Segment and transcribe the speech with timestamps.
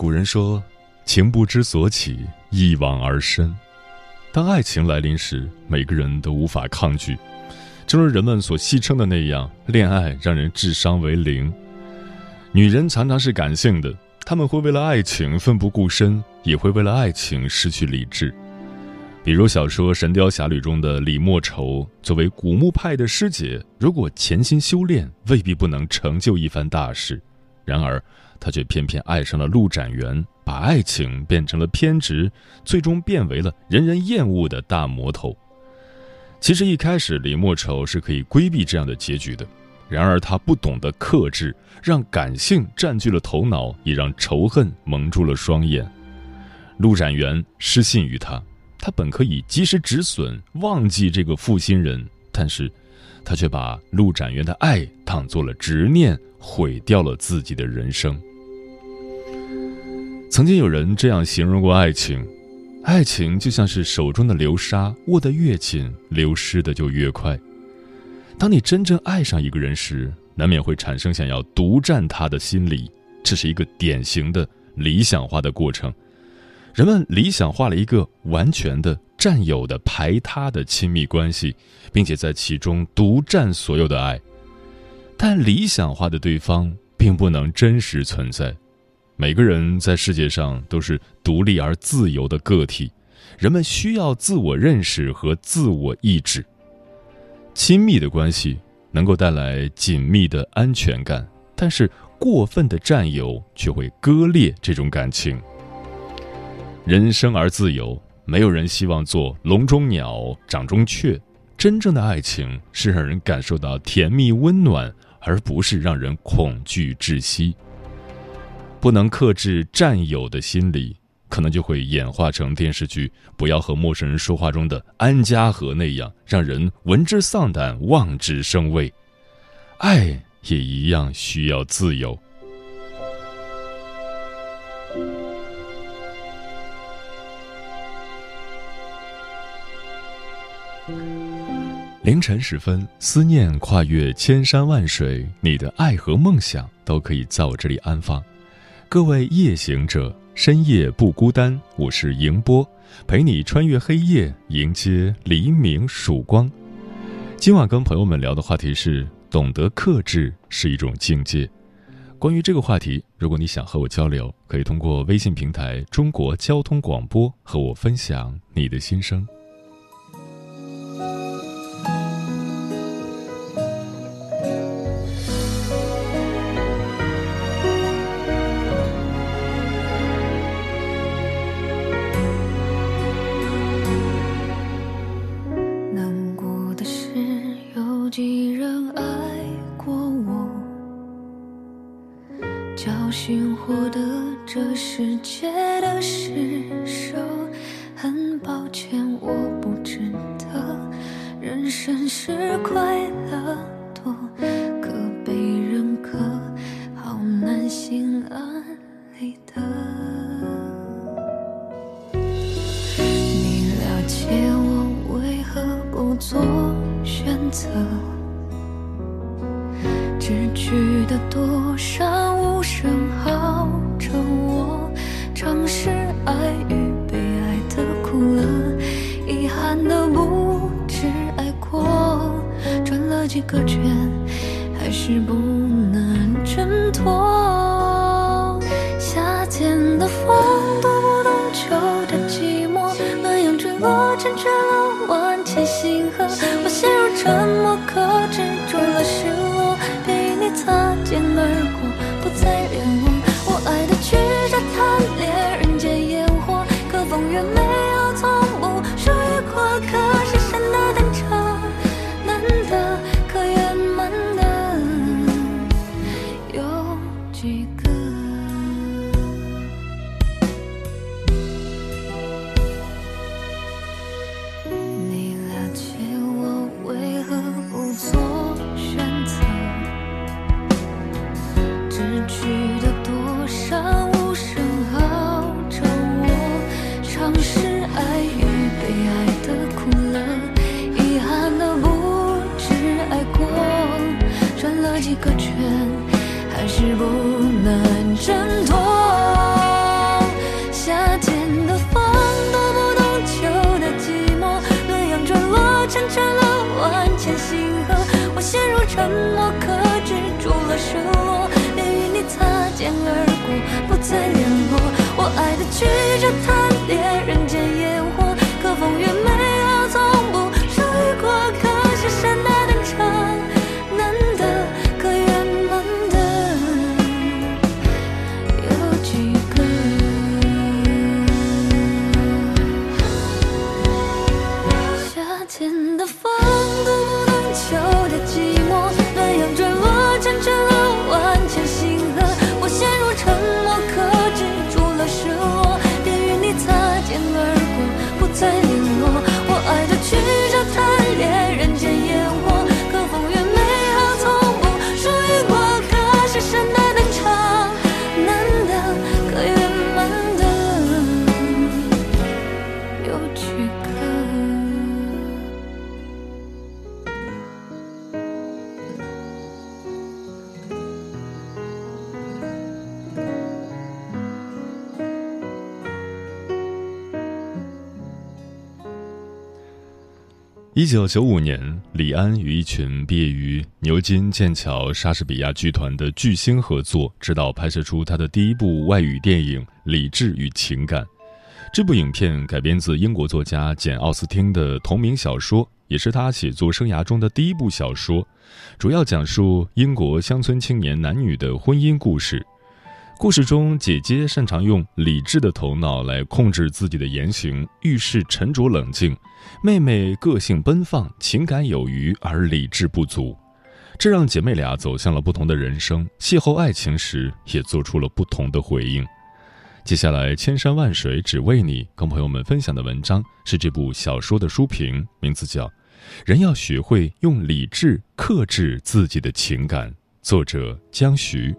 [0.00, 0.64] 古人说
[1.04, 3.54] ：“情不知所起，一往而深。”
[4.32, 7.18] 当爱情来临时，每个人都无法抗拒。
[7.86, 11.52] 正如人们所戏称的那样，恋爱让人智商为零。
[12.50, 18.34] 女人常常是感性的，她们会为了爱情奋不顾身，也会为了爱情失去理智。
[19.22, 27.20] 比如小说《神雕侠侣》中的李莫愁，作为古墓派的师姐，如果潜心修炼，未必不能成就一番大事。
[27.70, 28.02] 然而，
[28.40, 32.28] 他却偏偏爱上了陆展元，把爱情变成了偏执，
[32.64, 35.36] 最终变为了人人厌恶的大魔头。
[36.40, 39.46] 其实一开始李莫愁是可以规避这样的结局的，
[39.88, 45.88] 然而他不懂得克制，让感性占据了头脑，也让仇恨蒙住了双眼。
[46.78, 48.42] 陆展元失信于他，
[48.80, 52.68] 他本可以及时止损，忘记这个负心人，但是，
[53.24, 58.20] 他却把陆展元的爱当做了执念，毁掉了自己的人生。
[60.30, 62.24] 曾经有人这样形容过爱情：
[62.84, 67.38] 爱情就像是手中的流沙，握得越紧，流失的就越快。
[68.38, 72.90] 当你真正爱上一个人时，难免会产生想要独占他的心理，
[73.22, 75.92] 这是一个典型的理想化的过程。
[76.72, 81.54] 人们理想化了一个完全的占有的排他的亲密关系，
[81.92, 84.18] 并且在其中独占所有的爱。
[85.14, 88.56] 但理想化的对方并不能真实存在。
[89.16, 92.90] 每个人在世界上都是独立而自由的个体，
[93.38, 96.42] 人们需要自我认识和自我意志。
[97.52, 98.58] 亲密的关系
[98.90, 105.38] 能够带来紧密的安全感，但是过分的占有却会割裂这种感情。
[106.86, 111.20] 人生而自由，没有人希望做笼中鸟、掌中雀。
[111.58, 117.56] 真正的爱情是让人感受到甜蜜温暖，而不是让人恐惧窒息。
[118.80, 120.96] 不能克制占有的心理，
[121.28, 128.94] 可能就会演化成电视剧《不要和陌生人说话》中的安家和那样，让人闻之丧胆、望之生畏。
[129.78, 130.06] 爱
[130.44, 132.16] 也一样需要自由。
[142.02, 148.22] 凌晨时分，思念跨越千山万水，你的爱和梦想都可以在我这里安放。
[148.88, 151.60] 各位夜行者，深夜不孤单。
[151.76, 152.66] 我是迎波，
[153.06, 156.50] 陪你穿越黑夜，迎接黎明曙光。
[157.36, 161.48] 今晚跟朋友们聊的话题是：懂得克制是一种境界。
[162.18, 169.26] 关于这个话题，如果你想和我交流，可以通过微信平台“中国交通广播”和我分享你的心声。
[192.76, 194.00] 侥幸获得
[194.46, 195.50] 这世界
[195.80, 197.16] 的施舍
[197.94, 200.00] 很抱歉我不值
[200.38, 200.90] 得。
[201.40, 202.98] 人生是快
[203.30, 203.79] 乐
[243.82, 246.24] 我，成全了万千星河。
[246.24, 247.78] 我陷入沉默，
[295.36, 295.52] 圈，
[296.52, 297.04] 还是不
[297.62, 298.76] 能挣脱。
[300.70, 302.02] 夏天的风
[302.52, 303.36] 读不懂秋
[303.78, 304.04] 的寂
[304.40, 304.42] 寞，
[304.88, 306.40] 暖阳坠落，成全了
[306.80, 307.94] 万千星河。
[308.34, 309.66] 我陷入沉默，克
[310.04, 313.08] 制住了失落，便与你擦肩而
[313.44, 313.48] 过，
[313.88, 314.40] 不再联
[314.70, 314.72] 络。
[315.16, 315.84] 我爱的曲
[316.20, 316.48] 折贪
[316.88, 319.39] 恋人间烟火，可风月美
[380.80, 381.60] 一九九五年，
[381.92, 391.02] 李安与一群毕业于牛津、剑桥、莎士比亚剧团的巨星合作，指导拍摄出他的第一部外语电影《理智与情感》。
[391.70, 398.26] 这部影片改编自英国作家简·奥斯汀的同名小说，也是他写作生涯中的第一部小说，
[398.78, 402.42] 主要讲述英国乡村青年男女的婚姻故事。
[403.20, 409.14] 故事中，姐姐擅长用理智的头脑来控制自己的言行，遇事沉着冷静；
[409.62, 413.36] 妹妹个性奔放，情感有余而理智不足，
[413.98, 416.08] 这让姐妹俩走向了不同的人生。
[416.18, 419.06] 邂逅爱情时，也做出了不同的回应。
[419.84, 425.66] 接下来，千山万水只为你，跟朋友们分享的文章是这部小说的书评，名字叫
[426.24, 429.90] 《人要学会用理智克制自己的情感》，
[430.22, 431.54] 作者江徐。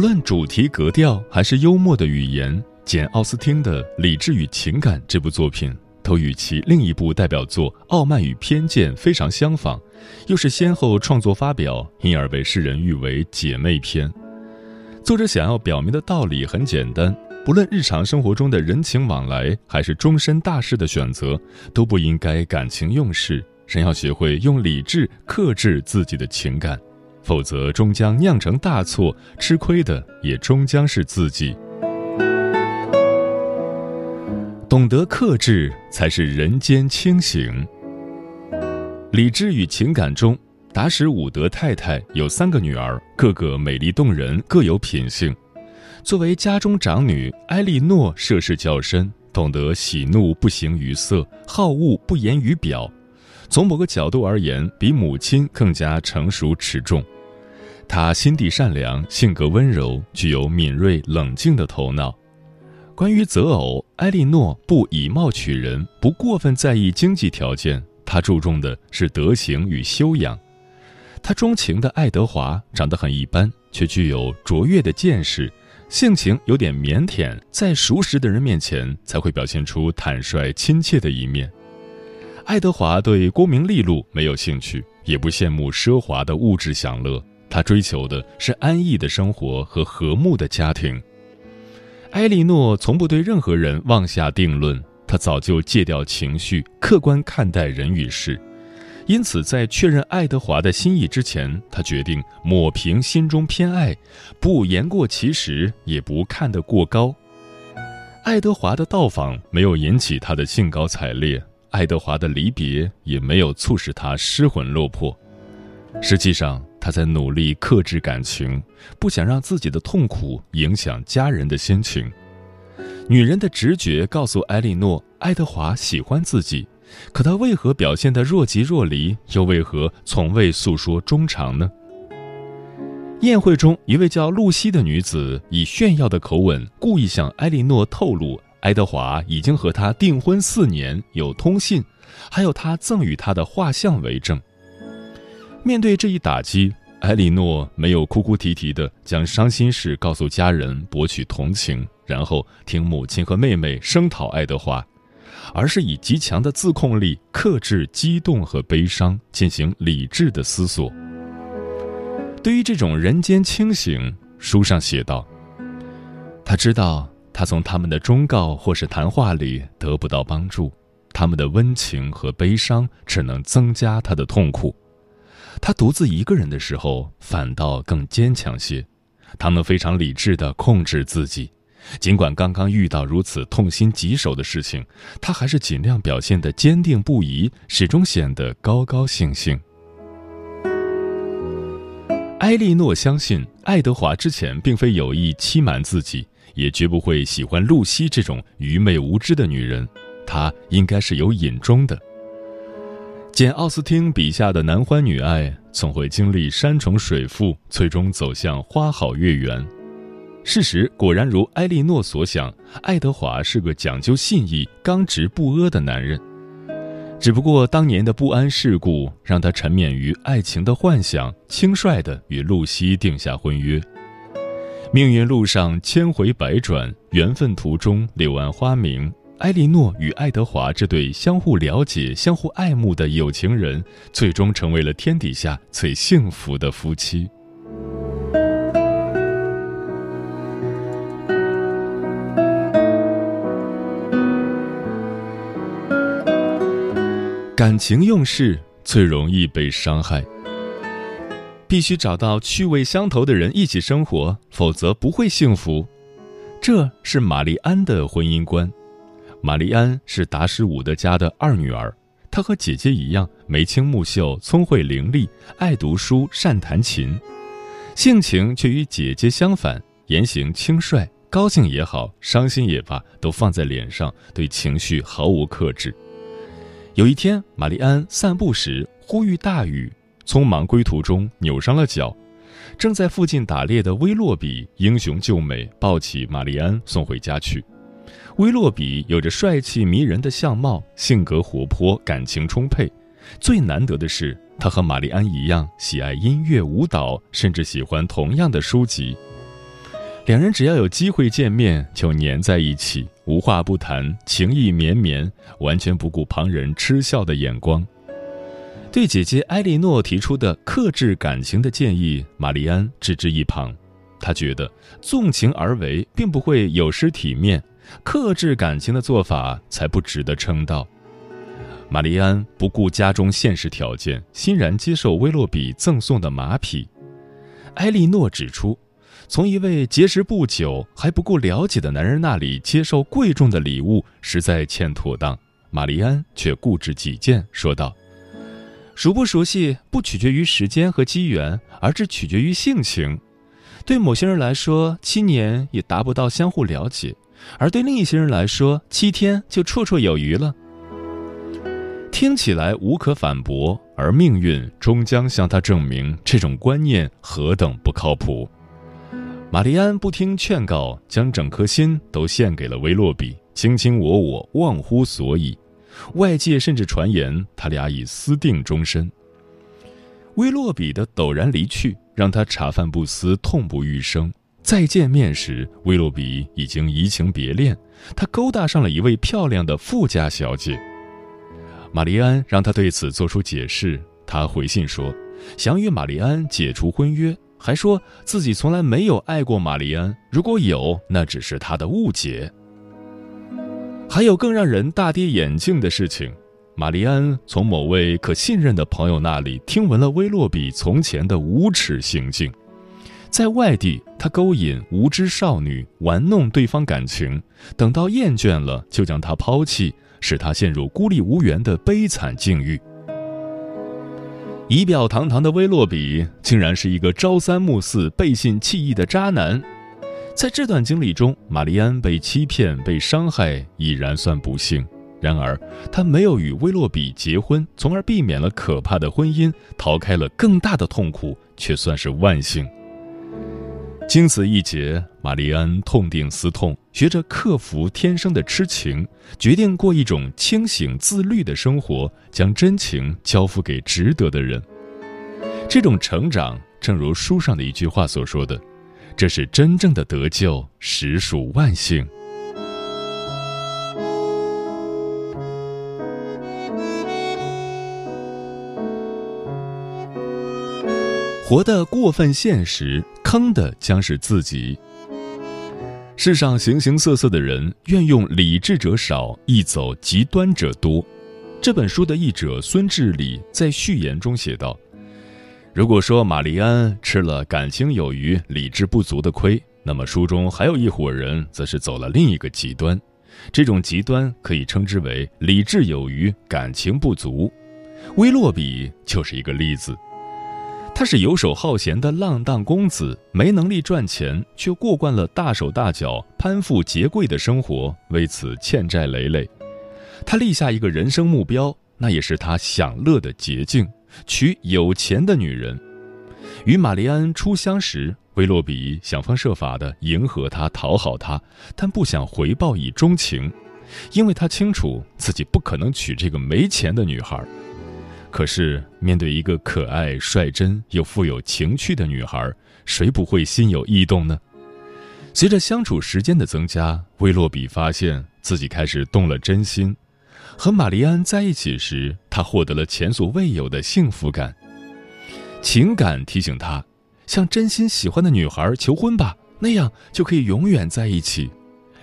[0.00, 9.78] 无论主题格调还是幽默的语言，简·奥斯汀的《理智与情感》这部作品，都与其另一部代表作《傲慢与偏见》非常相仿，
[10.26, 14.10] 又是先后创作发表，因而被世人誉为姐妹篇。
[15.04, 17.14] 作者想要表明的道理很简单：
[17.44, 21.38] 不论日常生活中的人情往来，还是终身大事的选择，
[21.74, 26.80] 都不应该感情用事，人要学会用理智克制自己的情感。
[27.30, 31.56] 否则，终将酿成大错，吃亏的也终将是自己。
[34.68, 37.64] 懂得克制，才是人间清醒。
[39.12, 40.36] 理智与情感中，
[40.72, 45.32] 达什伍德太太有三个女儿，个个美丽动人，各有品性。
[46.02, 52.90] 作为家中长女，埃莉诺涉世较深，懂得喜怒不形于色，好恶不言于表。
[53.48, 57.00] 从某个角度而言，比母亲更加成熟持重。
[57.90, 62.16] 他心地善良，性格温柔，具有敏锐冷静的头脑。
[62.94, 70.38] 关于择偶，埃莉诺不以貌取人，不过分在意经济条件，她注重的是德行与修养。
[71.20, 75.52] 她钟情的爱德华长得很一般，却具有卓越的见识，
[75.88, 81.50] 性情有点腼腆，在熟识的人面前才会表现出坦率亲切的一面。
[82.44, 87.20] 爱德华对功名利禄没有兴趣，也不羡慕奢华的物质享乐。
[87.50, 91.02] 他追求的是安逸的生活和和睦的家庭。
[92.12, 98.40] 埃莉诺从不对任何人妄下定论，她早就戒掉情绪，客观看待人与事。
[99.06, 103.96] 因此，在确认爱德华的心意之前，她决定抹平心中偏爱，
[104.38, 107.12] 不言过其实，也不看得过高。
[108.22, 115.16] 爱德华的到访没有引起她的兴高采烈，爱德华的离别也没有促使她失魂落魄。
[116.00, 118.62] 实际上，他在努力克制感情，
[118.98, 122.10] 不想让自己的痛苦影响家人的心情。
[123.08, 126.66] 女人的直觉告诉艾莉诺，爱德华喜欢自己，
[127.12, 131.70] 可他为何表现得若即若离，又为何从未诉说衷肠呢？
[133.20, 141.84] 宴会中，一位叫露西的女子以炫耀的口吻，故意向埃莉诺透露，爱德华已经和她订婚四年，有通信，
[142.30, 144.40] 还有他赠予她的画像为证。
[145.62, 154.84] 面对这一打击，埃莉诺没有哭哭啼啼的将伤心事告诉家人，博取同情，然后听母亲和妹妹声讨爱德华，
[155.52, 160.90] 而是以极强的自控力克制激动和悲伤，进行理智的思索。
[162.42, 165.26] 对于这种人间清醒，书上写道
[166.42, 170.72] ：“他知道，他从他们的忠告或是谈话里得不到帮助，
[171.12, 174.74] 他们的温情和悲伤只能增加他的痛苦。
[175.60, 178.84] 他独自一个人的时候，反倒更坚强些。
[179.38, 181.50] 他能非常理智地控制自己，
[182.00, 184.84] 尽管刚刚遇到如此痛心疾首的事情，
[185.20, 189.60] 他还是尽量表现得坚定不移，始终显得高高兴兴。”
[192.40, 199.86] 埃莉诺相信，爱德华之前并非有意欺瞒自己，也绝不会喜欢露西这种愚昧无知的女人。
[200.26, 201.96] 他应该是有隐衷的。
[203.40, 209.66] 简·奥斯汀笔下的男欢女爱，总会经历山重水复，最终走向花好月圆。
[210.44, 216.20] 事实果然如埃莉诺所想，爱德华是个讲究信义、刚直不阿的男人。
[217.18, 223.80] 只不过当年的不谙世故，让他沉湎于爱情的幻想，轻率地与露西定下婚约。
[224.92, 229.10] 命运路上千回百转，缘分途中柳暗花明。
[229.40, 233.82] 埃莉诺与爱德华这对相互了解、相互爱慕的有情人，
[234.12, 237.26] 最终成为了天底下最幸福的夫妻。
[247.56, 250.22] 感情用事最容易被伤害，
[251.66, 255.86] 必须找到趣味相投的人一起生活，否则不会幸福。
[256.60, 258.70] 这是玛丽安的婚姻观。
[259.42, 261.94] 玛丽安是达什伍德家的二女儿，
[262.30, 265.26] 她和姐姐一样眉清目秀、聪慧伶俐，
[265.58, 267.18] 爱读书、善弹琴，
[267.94, 275.94] 性情却与姐姐相反，言行轻率，高兴也好，伤心也罢，都放在脸上，对情绪毫无克制。
[276.94, 279.90] 有一天，玛丽安散步时忽遇大雨，
[280.26, 282.14] 匆忙归途中扭伤了脚。
[282.76, 287.64] 正在附近打猎的威洛比英雄救美，抱起玛丽安送回家去。
[288.36, 292.90] 威洛比有着帅气迷人的相貌，性格活泼，感情充沛。
[293.38, 299.16] 最难得的是，他和玛丽安一样喜爱音乐、舞蹈，甚至喜欢同样的书籍。
[300.26, 307.86] 两人只要有机会见面，就黏在一起，无话不谈，情意绵绵，完全不顾旁人嗤笑的眼光。
[308.92, 313.74] 对姐姐埃莉诺提出的克制感情的建议，玛丽安置之一旁。
[314.18, 314.70] 她觉得
[315.00, 317.62] 纵情而为并不会有失体面，
[318.02, 320.86] 克制感情的做法才不值得称道。
[321.88, 326.88] 玛丽安不顾家中现实条件，欣然接受威洛比赠送的马匹。
[327.74, 328.78] 埃莉诺指出。
[329.28, 335.38] 从一位结识不久还不够了解的男人那里接受贵重的礼物，实在欠妥当。
[335.70, 337.94] 玛丽安却固执己见，说道
[338.96, 343.20] ：“熟不熟悉不取决于时间和机缘，而是取决于性情。
[343.86, 347.14] 对某些人来说，七年也达不到相互了解；
[347.58, 350.54] 而对另一些人来说，七天就绰绰有余了。”
[352.12, 358.48] 听起来无可反驳，而命运终将向他证明这种观念何等不靠谱。
[359.50, 365.56] 玛丽安不听劝告，将整颗心都献给了威洛比，卿卿我我，忘乎所以。
[366.14, 369.10] 外界甚至传言他俩已私定终身。
[370.36, 374.32] 威洛比的陡然离去，让他茶饭不思，痛不欲生。
[374.62, 377.76] 再见面时，威洛比已经移情别恋，
[378.14, 380.78] 他勾搭上了一位漂亮的富家小姐。
[381.92, 385.12] 玛丽安让他对此做出解释，他回信说。
[385.56, 392.52] 想与玛丽安解除婚约，还说自己从来没有爱过玛丽安，如果有，那只是他的误解。
[394.08, 396.30] 还有更让人大跌眼镜的事情，
[396.76, 402.52] 玛丽安从某位可信任的朋友那里听闻了威洛比从前的无耻行径。
[403.40, 407.42] 在外地，他勾引无知少女，玩弄对方感情，
[407.74, 412.78] 等到厌倦了，就将她抛弃，使她陷入孤立无援的悲惨境遇。
[414.68, 419.58] 仪表堂堂的威洛比，竟然是一个朝三暮四、背信弃义的渣男。
[420.34, 424.86] 在这段经历中，玛丽安被欺骗、被伤害，已然算不幸。
[425.18, 425.58] 然而，
[425.90, 432.68] 她没有与威洛比结婚，从而避免了可怕的婚姻，逃开了更大的痛苦，却算是万幸。
[434.10, 439.06] 经此一劫，玛丽安痛定思痛，学着克服天生的痴情，
[439.38, 444.60] 决定过一种清醒自律的生活，将真情交付给值得的人。
[445.68, 448.60] 这种成长，正如书上的一句话所说的。
[449.16, 452.04] 这是真正的得救，实属万幸。
[461.44, 464.76] 活得过分现实，坑的将是自己。
[466.16, 471.00] 世上形形色色的人，愿用理智者少，易走极端者多。
[471.62, 474.76] 这本书的译者孙志礼在序言中写道。
[475.72, 483.00] 如果说玛丽安吃了感情有余、理智不足的亏，那么书中还有一伙人则是走了另一个极端。
[483.52, 487.48] 这种极端可以称之为理智有余、感情不足。
[488.16, 489.96] 威洛比就是一个例子。
[491.00, 499.48] 他是游手好闲的浪荡公子，没能力赚钱，却过惯了大手大脚、攀附结贵的生活，为此欠债累累。
[500.26, 503.88] 他立下一个人生目标，那也是他享乐的捷径。
[504.26, 505.80] 娶有钱的女人，
[506.66, 511.40] 与玛丽安初相识，威洛比想方设法的迎合她、讨好她，
[511.74, 513.50] 但不想回报以钟情，
[514.12, 517.42] 因为他清楚自己不可能娶这个没钱的女孩。
[518.30, 522.50] 可是面对一个可爱、率真又富有情趣的女孩，
[522.84, 524.38] 谁不会心有异动呢？
[525.34, 529.94] 随着相处时间的增加，威洛比发现自己开始动了真心。
[530.56, 534.54] 和玛丽安在一起时，他获得了前所未有的幸福感。
[535.62, 536.84] 情感提醒他，
[537.26, 541.50] 向真心喜欢的女孩求婚吧，那样就可以永远在一起。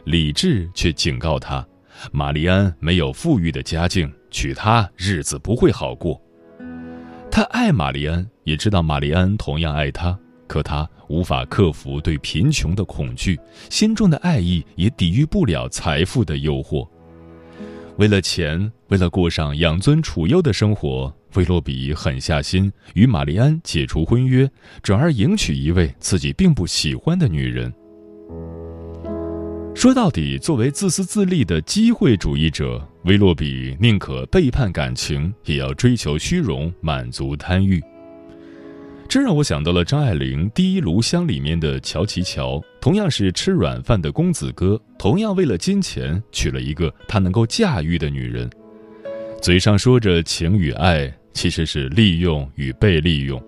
[0.05, 1.67] 理智却警告他，
[2.11, 6.21] 玛丽安没有富裕的家境，娶她日子不会好过。
[7.31, 13.39] 他爱玛丽安，也知道玛丽安同样爱他，可他无法克服对贫穷的恐惧，
[13.71, 16.87] 心中的爱意也抵御不了财富的诱惑。
[17.97, 24.47] 为了钱，为了过上养尊处优的生活，威洛比狠下心与玛丽安解除婚约，
[24.83, 27.73] 转而迎娶一位自己并不喜欢的女人。
[29.75, 37.81] 说到底，作为自私自利的机会主义者，威洛比宁可背叛感情，也要追求虚荣，满足贪欲。
[39.07, 48.49] 这让我想到了张爱玲《第一炉香》里面的乔琪乔，同样是吃软饭的公子哥，同样为了金钱娶了一个他能够驾驭的女人，
[49.41, 53.41] 嘴上说着情与爱，其实是利用与被利用。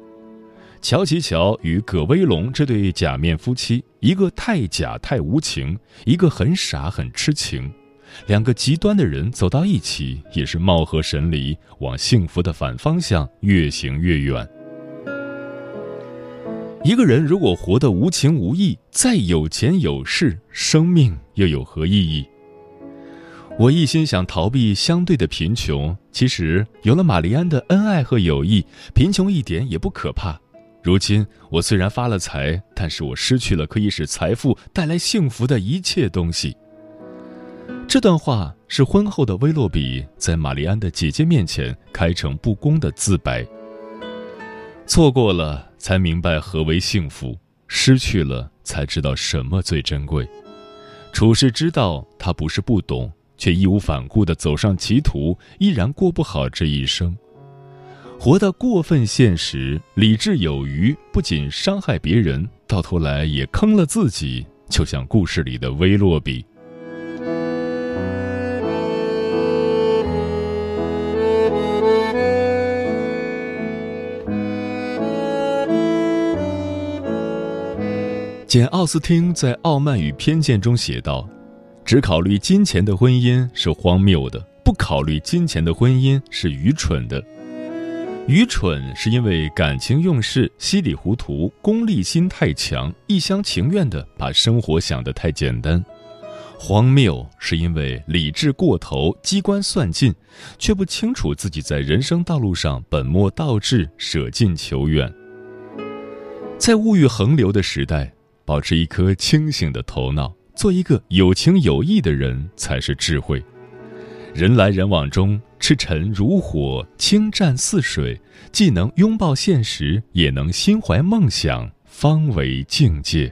[0.82, 7.70] 乔琪乔与葛威龙这对假面夫妻，一个太假太无情，一个很傻很痴情，
[8.28, 14.48] 两个极端的人走到一起，也是貌合神离，往幸福的反方向越行越远。
[16.84, 22.26] 一个人如果活得无情无义，再有钱有势，生命又有何意义？
[23.58, 30.40] 我一心想逃避相对的贫穷，其实有了玛丽安的恩爱和友谊，贫穷一点也不可怕。
[30.82, 36.56] 如今我虽然发了财，但是我失去了可以使财富带来幸福的一切东西。
[37.90, 43.44] 这段话是婚后的威洛比在玛丽安的姐姐面前开诚布公的自白。
[44.86, 45.68] 错过了。
[45.80, 50.28] 才明白何为幸福，失去了才知道什么最珍贵。
[51.14, 57.18] 处世之道，他不是不懂，却义无反顾地走上歧途，依然过不好这一生。
[58.20, 66.46] 活得过分现实，理智有余，不仅伤害别人，到头来也坑了自己，就像故事里的威洛比。
[78.50, 81.30] 简·奥斯汀在《傲慢与偏见》中写道
[81.86, 87.24] ：“只考虑金钱的婚姻是荒谬的，不考虑金钱的婚姻是愚蠢的。
[88.28, 95.80] 愚蠢是因为感情用事、稀里糊涂、功利心太强，一厢情愿的把生活想得太简单；
[96.58, 100.12] 荒谬是因为理智过头、机关算尽，
[100.58, 105.14] 却不清楚自己在人生道路上本末倒置、舍近求远。
[106.58, 108.12] 在物欲横流的时代，
[108.50, 113.46] 保持一颗清醒的头脑，做一个有情有义的人，才是智慧。
[114.34, 118.20] 人来人往中，赤诚如火，清湛似水，
[118.52, 123.32] 既能拥抱现实，也能心怀梦想，方为境界。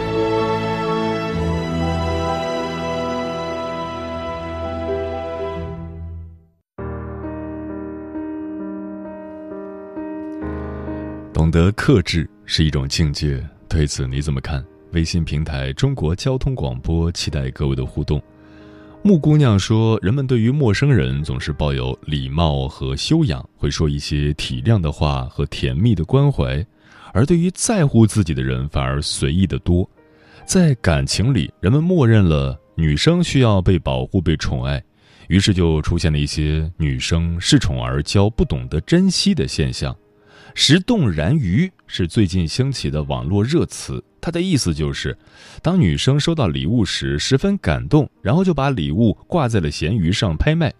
[11.51, 14.63] 得克制是一种境界，对此你怎么看？
[14.93, 18.21] 微信平台中国交通广播，期待各位的互动。
[19.03, 26.63] 木姑娘说：“人们对于陌生人总是抱有礼貌和修养，会说一些体谅的话和甜蜜的关怀；
[27.11, 29.89] 而对于在乎自己的人，反而随意的多。
[30.45, 34.81] 在感情里，人们默认了女生需要被保护、被宠爱，
[35.27, 39.95] 于是就出现了一些女生恃宠而骄、不懂得珍惜的现象。”
[40.53, 45.17] 石动燃鱼是最近兴起的网络热词，它的意思就是，
[45.61, 50.73] 当女生收到礼物时十分感动，然后就把礼物挂在了闲鱼上拍卖。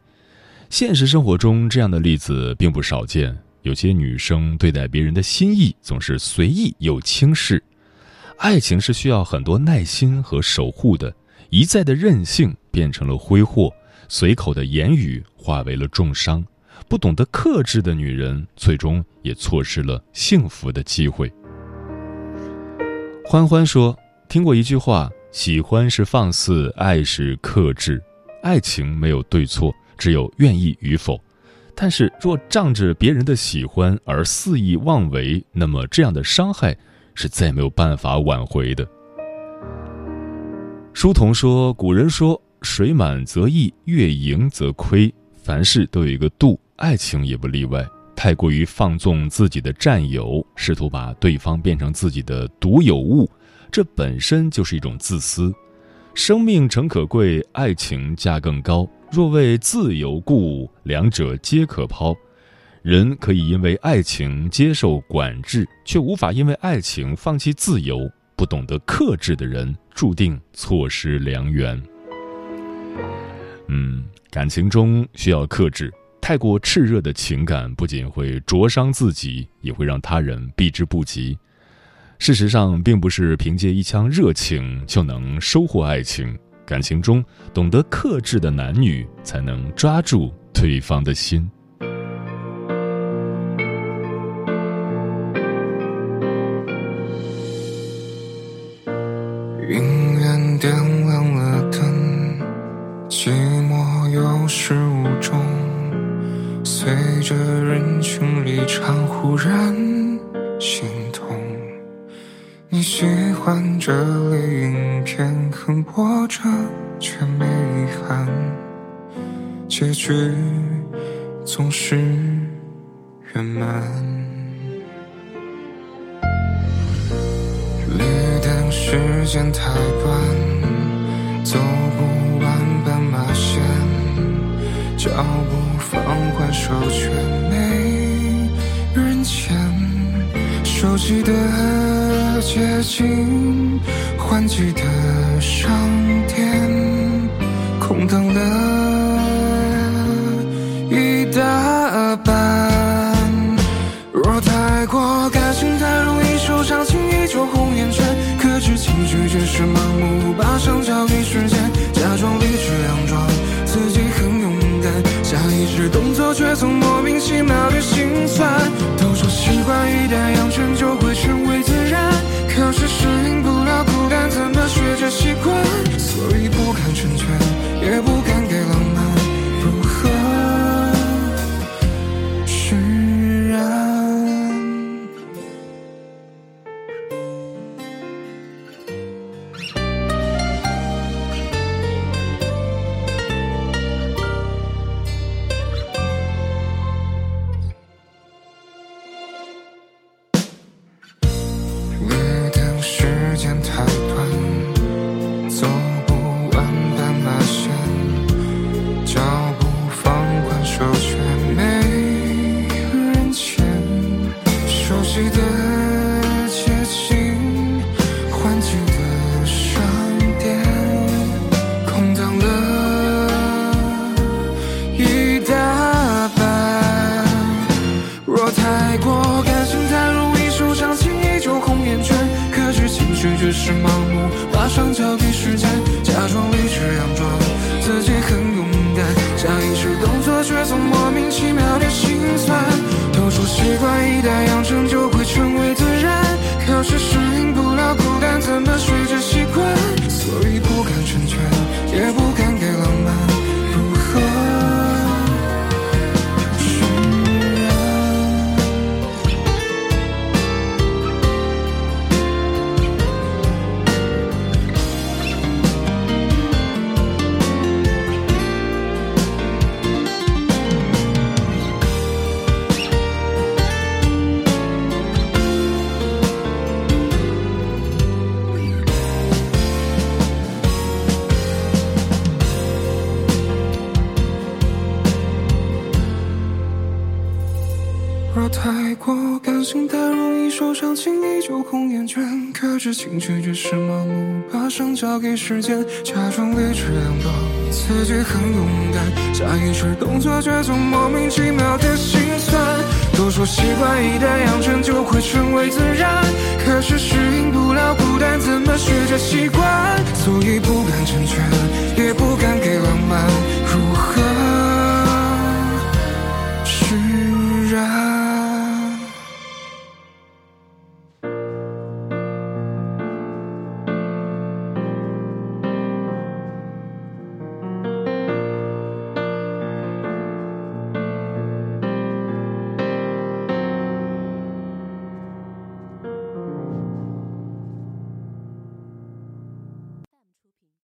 [0.70, 7.62] 现实生活中这样的例子并不少见，有些女生对待别人的心意总是随意又轻视。
[8.38, 11.14] 爱情是需要很多耐心和守护的，
[11.50, 13.74] 一再的任性变成了挥霍，
[14.10, 16.44] 随口的言语化为了重伤。
[16.92, 21.32] 不懂得克制的女人，最终也错失了幸福的机会。
[23.24, 28.04] 欢欢说：“听过一句话，喜欢是放肆，爱是克制。
[28.44, 31.18] 爱情没有对错，只有愿意与否。
[31.74, 36.76] 但是若仗着别人的喜欢而肆意妄为，那么这样的伤害
[37.16, 38.86] 是再没有办法挽回的。”
[40.92, 45.10] 书童说：“古人说，水满则溢，月盈则亏，
[45.42, 53.30] 凡事都有一个度。”爱情也不例外，太过于放纵自己的占有，试图把对方变成自己的独有物，
[53.72, 55.54] 这本身就是一种自私。
[56.16, 58.90] 生命诚可贵，爱情价更高。
[59.12, 62.16] 若为自由故，两者皆可抛。
[62.82, 68.10] 人可以因为爱情接受管制，却无法因为爱情放弃自由。
[68.36, 71.80] 不懂得克制的人，注定错失良缘。
[73.68, 75.94] 嗯，感情中需要克制。
[76.22, 81.38] 太过炽热的情感不仅会灼伤自己，也会让他人避之不及。
[82.20, 86.38] 事实上，并不是凭借一腔热情就能收获爱情。
[86.64, 91.50] 感情中懂得克制的男女，才能抓住对方的心。
[109.22, 109.76] 忽然
[110.60, 111.28] 心痛。
[112.70, 113.94] 你喜欢这
[114.32, 116.40] 类影片，很波折
[117.00, 118.28] 却没遗憾，
[119.68, 120.12] 结局
[121.46, 121.98] 总是
[123.36, 123.84] 圆满。
[127.90, 128.04] 绿
[128.42, 129.70] 灯时间太
[130.02, 130.18] 短，
[131.44, 131.60] 走
[131.96, 133.62] 不完斑马线，
[134.98, 135.62] 脚步。
[135.92, 137.10] 放缓手却
[137.50, 137.91] 没
[139.24, 139.56] 前，
[140.64, 141.32] 熟悉的
[142.42, 143.80] 街景，
[144.18, 144.82] 换季的
[145.40, 145.72] 商
[146.28, 147.30] 店，
[147.80, 148.71] 空荡了
[175.12, 175.81] 习惯？
[289.40, 292.24] 感情，太容易受伤，轻易就红眼圈。
[292.54, 297.34] 可是情绪只是盲目，把伤交给时间，假装理智佯装
[297.72, 302.62] 自己很勇敢，下意识动作却总莫名其妙的心酸。
[303.18, 306.24] 都说习惯一旦养成就会成为自然，
[306.66, 309.62] 可是适应不了孤单，怎么学着习惯？
[310.16, 311.44] 所以不敢成全，
[312.04, 313.22] 也不敢给浪漫。